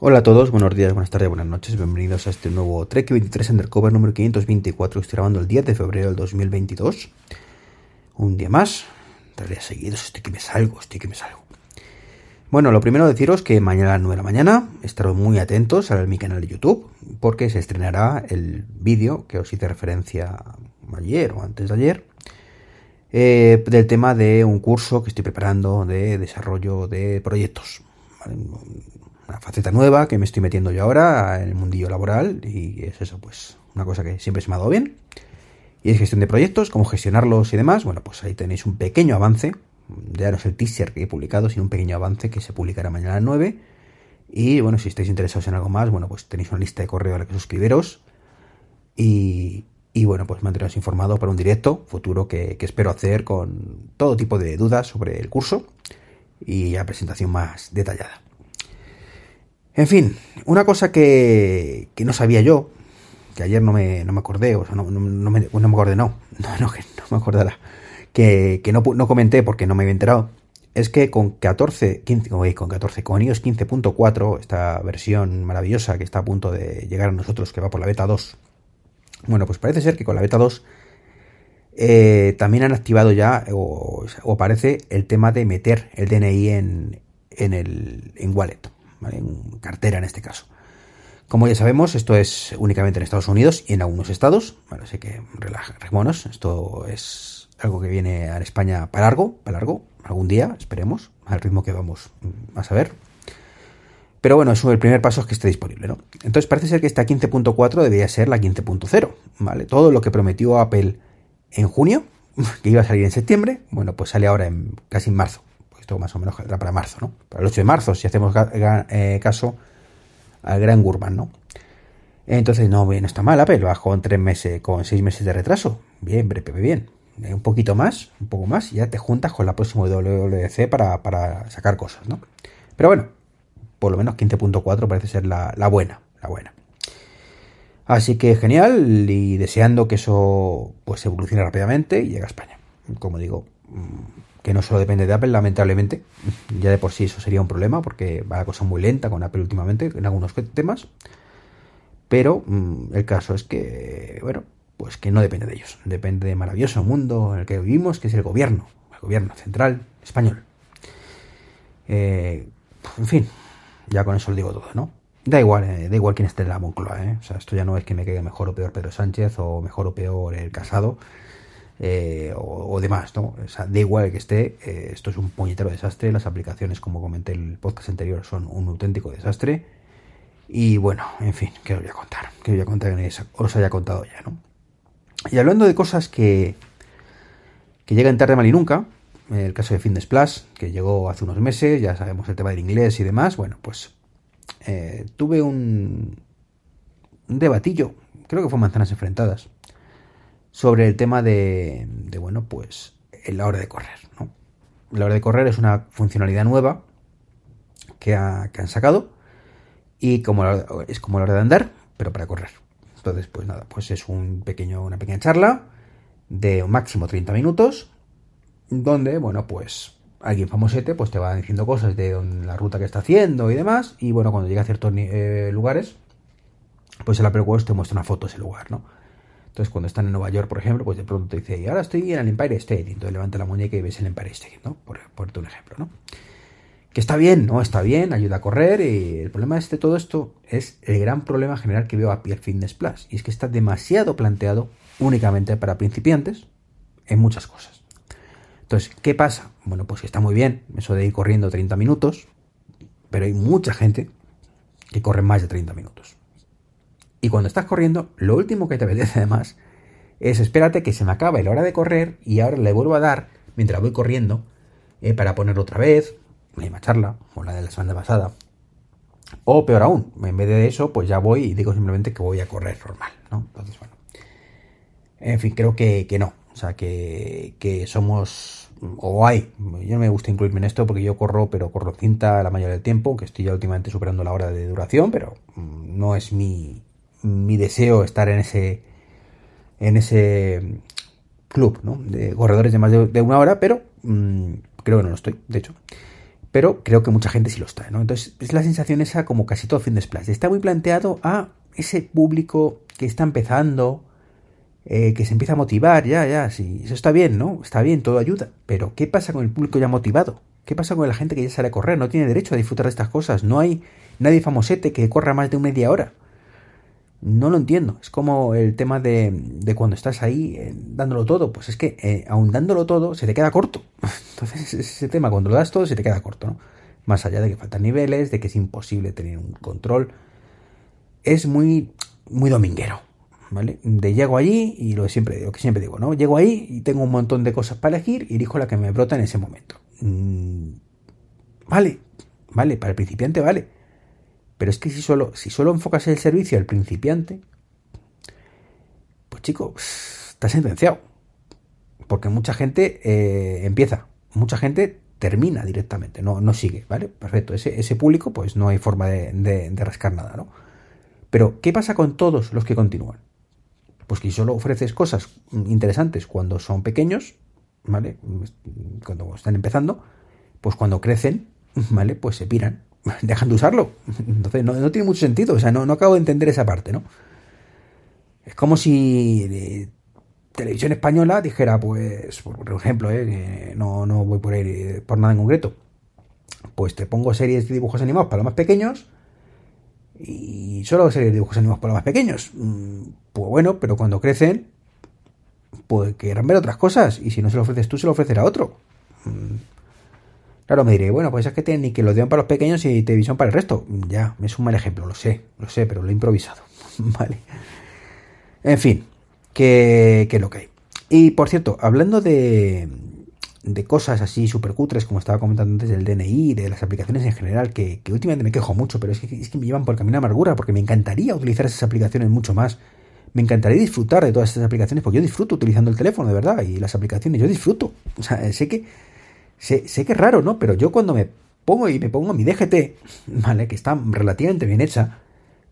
[0.00, 1.74] Hola a todos, buenos días, buenas tardes, buenas noches.
[1.74, 5.00] Bienvenidos a este nuevo Trek 23 Undercover número 524.
[5.00, 7.10] Estoy grabando el 10 de febrero del 2022.
[8.14, 8.84] Un día más.
[9.34, 10.04] Tres días seguidos.
[10.04, 11.40] Estoy que me salgo, estoy que me salgo.
[12.52, 15.90] Bueno, lo primero deciros que mañana a las 9 de la mañana estaros muy atentos
[15.90, 20.44] a mi canal de YouTube porque se estrenará el vídeo que os hice referencia
[20.96, 22.04] ayer o antes de ayer
[23.10, 27.82] eh, del tema de un curso que estoy preparando de desarrollo de proyectos.
[29.28, 33.02] Una faceta nueva que me estoy metiendo yo ahora en el mundillo laboral y es
[33.02, 34.96] eso, pues una cosa que siempre se me ha dado bien.
[35.82, 37.84] Y es gestión de proyectos, cómo gestionarlos y demás.
[37.84, 39.52] Bueno, pues ahí tenéis un pequeño avance.
[40.12, 42.88] Ya no es el teaser que he publicado, sino un pequeño avance que se publicará
[42.88, 43.58] mañana a las 9.
[44.30, 47.14] Y bueno, si estáis interesados en algo más, bueno, pues tenéis una lista de correo
[47.14, 48.00] a la que suscribiros.
[48.96, 53.90] Y, y bueno, pues manteneros informado para un directo futuro que, que, espero hacer con
[53.98, 55.66] todo tipo de dudas sobre el curso
[56.40, 58.22] y la presentación más detallada.
[59.78, 62.68] En fin, una cosa que, que no sabía yo,
[63.36, 65.68] que ayer no me, no me acordé, o sea, no, no, no, me, no me
[65.68, 66.72] acordé, no, no, no,
[67.12, 67.60] me acordara,
[68.12, 70.30] que, que no, no comenté porque no me había enterado,
[70.74, 76.18] es que con 14, 15, con 14, con iOS 15.4, esta versión maravillosa que está
[76.18, 78.36] a punto de llegar a nosotros, que va por la beta 2,
[79.28, 80.64] bueno, pues parece ser que con la beta 2
[81.76, 87.00] eh, también han activado ya, o, o, parece, el tema de meter el DNI en,
[87.30, 88.58] en el en wallet,
[89.10, 90.46] en cartera en este caso.
[91.28, 94.56] Como ya sabemos, esto es únicamente en Estados Unidos y en algunos estados.
[94.70, 96.24] Así que relajémonos.
[96.24, 101.40] Esto es algo que viene a España para largo, para largo, algún día, esperemos, al
[101.40, 102.10] ritmo que vamos
[102.54, 102.92] a saber.
[104.20, 105.98] Pero bueno, eso el primer paso es que esté disponible, ¿no?
[106.24, 109.66] Entonces parece ser que esta 15.4 debería ser la 15.0, ¿vale?
[109.66, 110.98] Todo lo que prometió Apple
[111.52, 112.04] en junio,
[112.62, 115.42] que iba a salir en septiembre, bueno, pues sale ahora en casi en marzo.
[115.96, 117.12] Más o menos era para marzo, ¿no?
[117.28, 119.54] Para el 8 de marzo, si hacemos eh, caso
[120.42, 121.30] al gran Gurman, ¿no?
[122.26, 125.80] Entonces, no, bien, está mal Apple, bajó en tres meses, con seis meses de retraso.
[126.02, 126.90] Bien, Pepe, bien.
[127.16, 131.02] Un poquito más, un poco más, y ya te juntas con la próxima WWDC para,
[131.02, 132.20] para sacar cosas, ¿no?
[132.76, 133.06] Pero bueno,
[133.78, 136.52] por lo menos 15.4 parece ser la, la, buena, la buena.
[137.86, 142.58] Así que genial y deseando que eso pues evolucione rápidamente y llegue a España.
[142.98, 143.46] Como digo,
[144.42, 146.02] que no solo depende de Apple, lamentablemente.
[146.60, 149.22] Ya de por sí eso sería un problema porque va la cosa muy lenta con
[149.22, 150.88] Apple últimamente en algunos temas.
[152.08, 154.42] Pero mmm, el caso es que, bueno,
[154.76, 155.78] pues que no depende de ellos.
[155.84, 159.82] Depende del maravilloso mundo en el que vivimos, que es el gobierno, el gobierno central
[160.02, 160.42] español.
[161.88, 162.48] Eh,
[162.96, 163.28] en fin,
[163.88, 164.90] ya con eso lo digo todo, ¿no?
[165.24, 167.18] Da igual, eh, da igual quién esté en la Moncloa, ¿eh?
[167.20, 169.60] O sea, esto ya no es que me caiga mejor o peor Pedro Sánchez o
[169.60, 170.98] mejor o peor el Casado
[171.80, 173.36] eh, o, demás, ¿no?
[173.44, 177.00] O sea, da igual que esté, eh, esto es un puñetero desastre, las aplicaciones, como
[177.00, 179.64] comenté en el podcast anterior, son un auténtico desastre.
[180.48, 182.30] Y bueno, en fin, ¿qué os voy a contar?
[182.42, 184.36] ¿Qué os voy a contar que os haya contado ya, ¿no?
[185.30, 186.54] Y hablando de cosas que,
[187.84, 188.86] que llegan tarde mal y nunca,
[189.30, 192.60] el caso de Fitness Plus, que llegó hace unos meses, ya sabemos el tema del
[192.60, 193.94] inglés y demás, bueno, pues
[194.66, 196.18] eh, tuve un,
[197.28, 197.94] un, debatillo,
[198.26, 199.48] creo que fue manzanas enfrentadas,
[200.50, 202.94] sobre el tema de, de, bueno, pues
[203.26, 204.30] la hora de correr, ¿no?
[204.90, 206.82] La hora de correr es una funcionalidad nueva
[207.98, 209.10] que, ha, que han sacado
[209.98, 212.50] y como la, es como la hora de andar, pero para correr.
[212.96, 215.66] Entonces, pues nada, pues es un pequeño, una pequeña charla
[216.28, 217.90] de un máximo 30 minutos
[218.70, 223.00] donde, bueno, pues alguien famosete pues te va diciendo cosas de la ruta que está
[223.00, 225.96] haciendo y demás, y bueno, cuando llega a ciertos eh, lugares,
[227.04, 228.82] pues el Apple Watch te muestra una foto de ese lugar, ¿no?
[229.58, 231.80] Entonces, cuando están en Nueva York, por ejemplo, pues de pronto te dice, y ahora
[231.80, 234.60] estoy en el Empire State, y entonces levanta la muñeca y ves el Empire State,
[234.64, 234.76] ¿no?
[234.84, 235.90] Por ponerte un ejemplo, ¿no?
[236.92, 237.60] Que está bien, ¿no?
[237.60, 241.24] Está bien, ayuda a correr, y el problema de este, todo esto es el gran
[241.24, 244.68] problema general que veo a Apple Fitness Plus, y es que está demasiado planteado
[245.00, 246.46] únicamente para principiantes
[247.08, 247.82] en muchas cosas.
[248.62, 249.50] Entonces, ¿qué pasa?
[249.64, 252.28] Bueno, pues está muy bien eso de ir corriendo 30 minutos,
[253.10, 254.08] pero hay mucha gente
[254.92, 256.16] que corre más de 30 minutos.
[257.20, 259.56] Y cuando estás corriendo, lo último que te apetece además
[260.20, 263.00] es espérate que se me acabe la hora de correr y ahora le vuelvo a
[263.00, 264.42] dar mientras voy corriendo
[265.00, 266.14] eh, para ponerlo otra vez.
[266.56, 268.32] la misma charla, o la de la semana pasada.
[269.44, 272.40] O peor aún, en vez de eso, pues ya voy y digo simplemente que voy
[272.40, 273.38] a correr normal, ¿no?
[273.38, 273.94] Entonces, bueno.
[275.20, 276.32] En fin, creo que, que no.
[276.52, 281.02] O sea, que, que somos, o hay, yo no me gusta incluirme en esto porque
[281.02, 284.32] yo corro, pero corro cinta la mayoría del tiempo, que estoy ya últimamente superando la
[284.32, 286.82] hora de duración, pero mm, no es mi,
[287.22, 288.82] mi deseo estar en ese,
[289.80, 290.80] en ese
[291.48, 292.00] club, ¿no?
[292.04, 295.58] De corredores de más de, una hora, pero mmm, creo que no lo estoy, de
[295.58, 295.74] hecho.
[296.52, 298.00] Pero creo que mucha gente sí lo está, ¿no?
[298.00, 300.30] Entonces es la sensación esa como casi todo fin de splash.
[300.30, 304.02] Está muy planteado a ese público que está empezando,
[304.84, 307.60] eh, que se empieza a motivar, ya, ya, sí, eso está bien, ¿no?
[307.62, 308.48] Está bien, todo ayuda.
[308.66, 310.40] Pero ¿qué pasa con el público ya motivado?
[310.64, 311.98] ¿Qué pasa con la gente que ya sale a correr?
[311.98, 313.44] No tiene derecho a disfrutar de estas cosas.
[313.44, 313.82] No hay
[314.18, 316.12] nadie famosete que corra más de media hora.
[317.20, 317.98] No lo entiendo.
[318.00, 321.52] Es como el tema de, de cuando estás ahí eh, dándolo todo.
[321.52, 323.82] Pues es que eh, aun dándolo todo se te queda corto.
[324.34, 326.58] Entonces ese tema cuando lo das todo se te queda corto, ¿no?
[327.06, 330.12] Más allá de que faltan niveles, de que es imposible tener un control.
[331.24, 331.92] Es muy,
[332.30, 333.00] muy dominguero.
[333.50, 333.78] ¿Vale?
[333.82, 336.12] De llego allí y lo, siempre, lo que siempre digo, ¿no?
[336.12, 338.90] Llego ahí y tengo un montón de cosas para elegir y elijo la que me
[338.90, 339.76] brota en ese momento.
[340.02, 340.72] Mm,
[341.66, 341.98] vale,
[342.50, 343.77] vale, para el principiante vale
[344.58, 347.40] pero es que si solo, si solo enfocas el servicio al principiante,
[349.28, 350.98] pues chico, está sentenciado.
[352.08, 357.08] Porque mucha gente eh, empieza, mucha gente termina directamente, no, no sigue, ¿vale?
[357.08, 360.48] Perfecto, ese, ese público pues no hay forma de, de, rascar nada, ¿no?
[361.30, 363.18] Pero, ¿qué pasa con todos los que continúan?
[364.06, 367.34] Pues que si solo ofreces cosas interesantes cuando son pequeños,
[367.84, 368.16] ¿vale?
[369.04, 370.02] Cuando están empezando,
[370.62, 371.48] pues cuando crecen,
[371.90, 372.14] ¿vale?
[372.14, 372.87] Pues se piran
[373.22, 373.90] dejan de usarlo.
[374.26, 375.54] Entonces no, tiene mucho sentido.
[375.54, 377.02] O sea, no, no, acabo de entender esa parte, ¿no?
[378.44, 379.88] Es como si eh,
[380.52, 385.38] Televisión Española dijera, pues, por ejemplo, eh, no, no voy por ahí por nada en
[385.38, 385.74] concreto.
[386.74, 389.06] Pues te pongo series de dibujos animados para los más pequeños
[390.18, 392.50] y solo series de dibujos animados para los más pequeños.
[392.54, 393.02] Mm,
[393.32, 394.66] pues bueno, pero cuando crecen,
[395.86, 398.44] pues quieran ver otras cosas y si no se lo ofreces tú, se lo ofrecerá
[398.44, 398.76] otro.
[400.68, 402.84] Claro, me diré, bueno, pues es que tienen ni que lo den para los pequeños
[402.84, 403.86] y televisión para el resto.
[404.06, 406.60] Ya, es un mal ejemplo, lo sé, lo sé, pero lo he improvisado.
[406.98, 407.38] vale.
[408.62, 409.04] En fin,
[409.54, 410.68] que, que lo que hay.
[411.08, 412.86] Y por cierto, hablando de,
[413.62, 417.32] de cosas así súper cutres, como estaba comentando antes del DNI, de las aplicaciones en
[417.32, 420.18] general, que, últimamente me quejo mucho, pero es que, es que me llevan por camino
[420.18, 422.78] amargura, porque me encantaría utilizar esas aplicaciones mucho más.
[423.32, 426.60] Me encantaría disfrutar de todas estas aplicaciones, porque yo disfruto utilizando el teléfono, de verdad,
[426.60, 427.94] y las aplicaciones, yo disfruto.
[428.18, 428.84] O sea, sé que
[429.58, 430.58] Sé, que es raro, ¿no?
[430.58, 431.28] Pero yo cuando me
[431.64, 432.74] pongo y me pongo mi DGT,
[433.26, 433.68] ¿vale?
[433.68, 435.18] Que está relativamente bien hecha,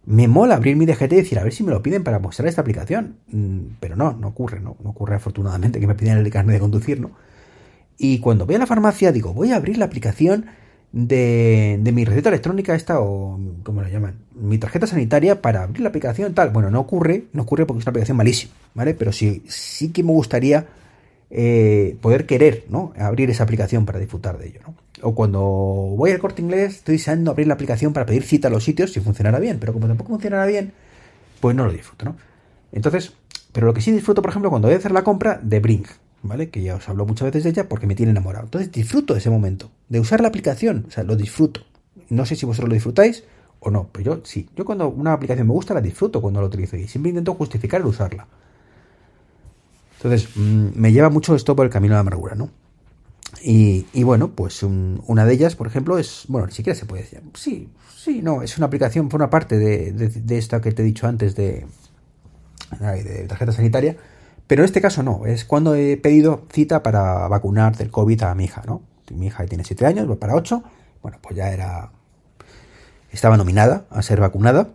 [0.07, 2.49] me mola abrir mi DGT y decir, a ver si me lo piden para mostrar
[2.49, 3.17] esta aplicación.
[3.29, 4.77] Mm, pero no, no ocurre, ¿no?
[4.83, 7.13] No ocurre afortunadamente que me piden el carnet de conducir, ¿no?
[7.99, 10.47] Y cuando voy a la farmacia digo, voy a abrir la aplicación
[10.93, 14.17] de, de mi receta electrónica esta o, ¿cómo la llaman?
[14.35, 16.51] Mi tarjeta sanitaria para abrir la aplicación tal.
[16.51, 18.95] Bueno, no ocurre, no ocurre porque es una aplicación malísima, ¿vale?
[18.95, 20.67] Pero sí, sí que me gustaría
[21.31, 22.93] eh, poder querer ¿no?
[22.99, 24.61] abrir esa aplicación para disfrutar de ello.
[24.67, 24.75] ¿no?
[25.03, 28.51] O cuando voy al corte inglés, estoy deseando abrir la aplicación para pedir cita a
[28.51, 30.73] los sitios si funcionara bien, pero como tampoco funcionara bien,
[31.41, 32.05] pues no lo disfruto.
[32.07, 32.17] ¿no?
[32.73, 33.13] Entonces,
[33.53, 35.89] pero lo que sí disfruto, por ejemplo, cuando voy a hacer la compra de Brink,
[36.23, 36.51] ¿vale?
[36.51, 38.45] Que ya os hablo muchas veces de ella porque me tiene enamorado.
[38.45, 41.63] Entonces disfruto de ese momento, de usar la aplicación, o sea, lo disfruto.
[42.09, 43.25] No sé si vosotros lo disfrutáis
[43.61, 44.49] o no, pero yo sí.
[44.57, 47.81] Yo cuando una aplicación me gusta la disfruto cuando la utilizo y siempre intento justificar
[47.81, 48.27] el usarla.
[50.07, 52.51] Entonces, mm, me lleva mucho esto por el camino de la amargura, ¿no?
[53.43, 57.23] Y, bueno, pues una de ellas, por ejemplo, es, bueno, ni siquiera se puede decir,
[57.35, 61.07] sí, sí, no, es una aplicación, forma parte de, de, esta que te he dicho
[61.07, 61.67] antes de,
[62.81, 63.97] de tarjeta sanitaria,
[64.47, 68.35] pero en este caso no, es cuando he pedido cita para vacunar del COVID a
[68.35, 68.83] mi hija, ¿no?
[69.13, 70.63] Mi hija tiene 7 años, va para 8,
[71.03, 71.91] bueno, pues ya era,
[73.13, 74.71] estaba nominada a ser vacunada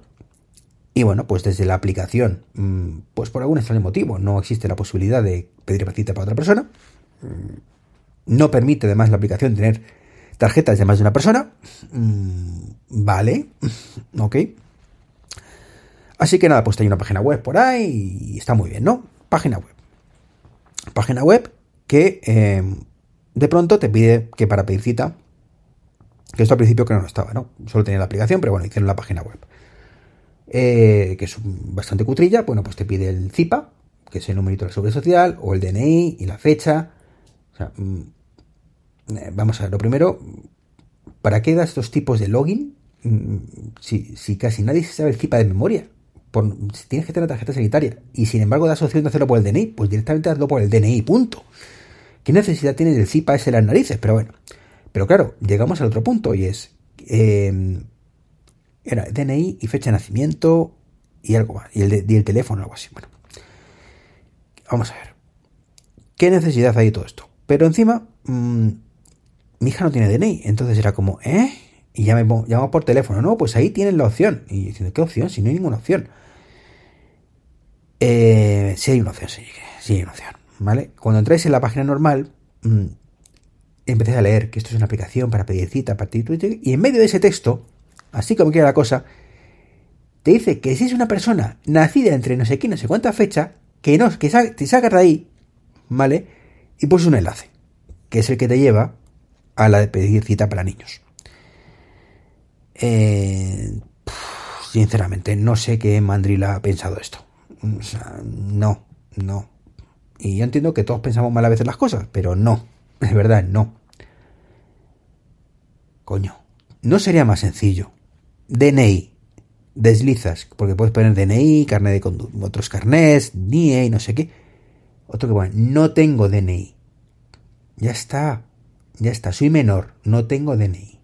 [0.93, 4.75] y bueno, pues desde la aplicación, mm, pues por algún extraño motivo, no existe la
[4.75, 6.69] posibilidad de pedir cita para otra persona.
[7.21, 9.81] Mm, no permite además la aplicación tener
[10.37, 11.51] tarjetas de más de una persona.
[11.91, 13.47] Mm, vale,
[14.19, 14.35] ok.
[16.17, 19.03] Así que nada, pues hay una página web por ahí y está muy bien, ¿no?
[19.29, 19.73] Página web.
[20.93, 21.51] Página web
[21.87, 22.81] que em,
[23.33, 25.15] de pronto te pide que para pedir cita,
[26.35, 27.47] que esto al principio que no estaba, ¿no?
[27.67, 29.39] Solo tenía la aplicación, pero bueno, hicieron la página web.
[30.53, 33.69] Eh, que es bastante cutrilla, bueno, pues te pide el CIPA,
[34.09, 36.91] que es el numerito de la seguridad social, o el DNI y la fecha.
[37.53, 38.01] O sea, mm,
[39.15, 40.19] eh, vamos a ver, lo primero,
[41.21, 42.75] ¿para qué da estos tipos de login?
[43.03, 43.37] Mm,
[43.79, 45.87] si, si, casi nadie se sabe el CIPA de memoria.
[46.31, 49.37] Por, si tienes que tener tarjeta sanitaria y sin embargo das opción de hacerlo por
[49.37, 51.43] el DNI, pues directamente hazlo por el DNI, punto.
[52.25, 53.97] ¿Qué necesidad tiene del CIPA ese en las narices?
[53.99, 54.33] Pero bueno,
[54.91, 56.71] Pero claro, llegamos al otro punto y es...
[57.07, 57.81] Eh,
[58.83, 60.75] era DNI y fecha de nacimiento
[61.21, 61.75] y algo más.
[61.75, 62.89] Y el, y el teléfono, algo así.
[62.91, 63.07] Bueno,
[64.69, 65.13] vamos a ver.
[66.17, 67.29] ¿Qué necesidad hay de todo esto?
[67.45, 68.69] Pero encima, mmm,
[69.59, 70.41] mi hija no tiene DNI.
[70.45, 71.53] Entonces era como, ¿eh?
[71.93, 73.21] Y ya me llamo por teléfono.
[73.21, 74.43] No, pues ahí tienen la opción.
[74.49, 75.29] Y diciendo, ¿qué opción?
[75.29, 76.09] Si no hay ninguna opción.
[77.99, 79.43] Eh, sí hay una opción, sí,
[79.79, 80.31] sí hay una opción.
[80.59, 80.91] ¿Vale?
[80.99, 82.31] Cuando entráis en la página normal,
[82.63, 82.85] mmm,
[83.85, 86.99] empecé a leer que esto es una aplicación para pedir cita, para y en medio
[86.99, 87.65] de ese texto,
[88.11, 89.05] así como quiera la cosa,
[90.23, 93.13] te dice que si es una persona nacida entre no sé qué, no sé cuánta
[93.13, 95.27] fecha, que no, que te sacas de ahí,
[95.89, 96.27] ¿vale?
[96.79, 97.49] Y pues un enlace,
[98.09, 98.95] que es el que te lleva
[99.55, 101.01] a la de pedir cita para niños.
[102.75, 103.79] Eh,
[104.71, 107.19] sinceramente, no sé qué mandrila ha pensado esto.
[107.61, 109.49] O sea, no, no.
[110.17, 112.65] Y yo entiendo que todos pensamos mal a veces las cosas, pero no,
[112.99, 113.73] de verdad, no.
[116.05, 116.37] Coño,
[116.81, 117.91] ¿no sería más sencillo?
[118.51, 119.13] DNI,
[119.75, 124.29] deslizas, porque puedes poner DNI, carnet de conducta, otros carnets, NIE, no sé qué.
[125.07, 126.75] Otro que pone, no tengo DNI.
[127.77, 128.43] Ya está,
[128.99, 130.99] ya está, soy menor, no tengo DNI.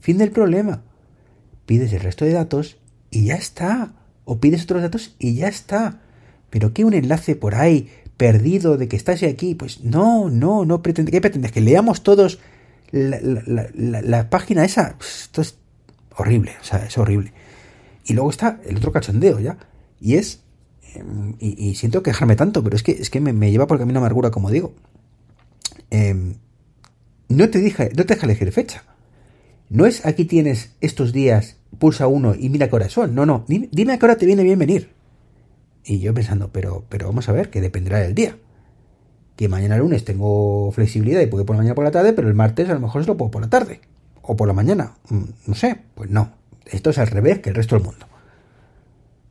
[0.00, 0.82] Fin del problema.
[1.64, 2.76] Pides el resto de datos
[3.10, 3.94] y ya está.
[4.26, 6.02] O pides otros datos y ya está.
[6.50, 10.82] Pero que un enlace por ahí perdido de que estás aquí, pues no, no, no
[10.82, 11.52] pretende, ¿qué pretendes?
[11.52, 12.38] Que leamos todos
[12.92, 14.96] la, página esa.
[15.00, 15.56] Esto es
[16.16, 17.32] horrible, o sea, es horrible.
[18.04, 19.58] Y luego está el otro cachondeo ya.
[20.00, 20.42] Y es.
[21.40, 23.98] Y, y siento quejarme tanto, pero es que, es que me, lleva por el camino
[23.98, 24.74] amargura, como digo.
[25.90, 26.34] Eh,
[27.28, 28.84] no te deja, no te deja elegir fecha.
[29.68, 33.14] No es aquí tienes estos días, pulsa uno y mira qué hora son.
[33.14, 33.44] No, no.
[33.48, 34.90] Dime, a qué hora te viene bien venir.
[35.84, 38.36] Y yo pensando, pero, pero vamos a ver, que dependerá del día.
[39.36, 42.34] Que mañana lunes tengo flexibilidad y puedo por la mañana por la tarde, pero el
[42.34, 43.80] martes a lo mejor se lo puedo por la tarde.
[44.26, 44.94] O por la mañana.
[45.46, 45.78] No sé.
[45.94, 46.32] Pues no.
[46.64, 48.06] Esto es al revés que el resto del mundo.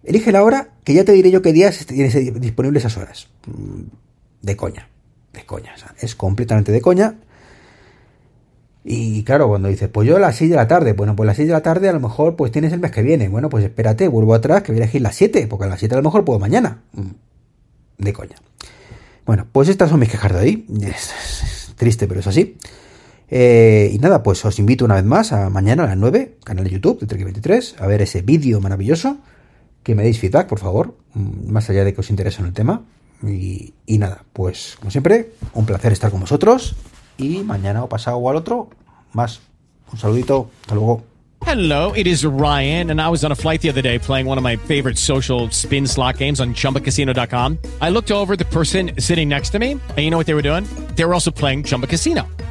[0.04, 3.30] Elige la hora, que ya te diré yo qué días tienes disponible esas horas.
[4.42, 4.90] De coña.
[5.32, 5.74] De coña.
[6.00, 7.16] Es completamente de coña.
[8.84, 11.28] Y claro, cuando dices, pues yo a las 6 de la tarde, bueno, pues a
[11.28, 13.30] las 6 de la tarde a lo mejor pues tienes el mes que viene.
[13.30, 15.96] Bueno, pues espérate, vuelvo atrás, que voy a elegir las 7, porque a las 7
[15.96, 16.82] a lo mejor puedo mañana.
[17.98, 18.36] De coña.
[19.26, 20.66] Bueno, pues estas son mis quejas de.
[20.82, 21.14] Es,
[21.70, 22.58] es triste, pero es así.
[23.36, 26.66] Eh, y nada, pues os invito una vez más a mañana a las 9, canal
[26.66, 29.18] de YouTube de Trek23, a ver ese vídeo maravilloso.
[29.82, 32.84] Que me deis feedback, por favor, más allá de que os interese en el tema.
[33.24, 36.76] Y, y nada, pues como siempre, un placer estar con vosotros.
[37.18, 38.70] Y mañana o pasado o al otro,
[39.14, 39.42] más.
[39.92, 41.04] Un saludito, hasta luego.
[41.46, 44.38] Hello, it is Ryan, and I was on a flight the other day playing one
[44.38, 47.58] of my favorite social spin slot games on chumbacasino.com.
[47.82, 50.44] I looked over the person sitting next to me, and you know what they were
[50.44, 50.66] doing?
[50.96, 52.28] They were also playing Chumba Casino.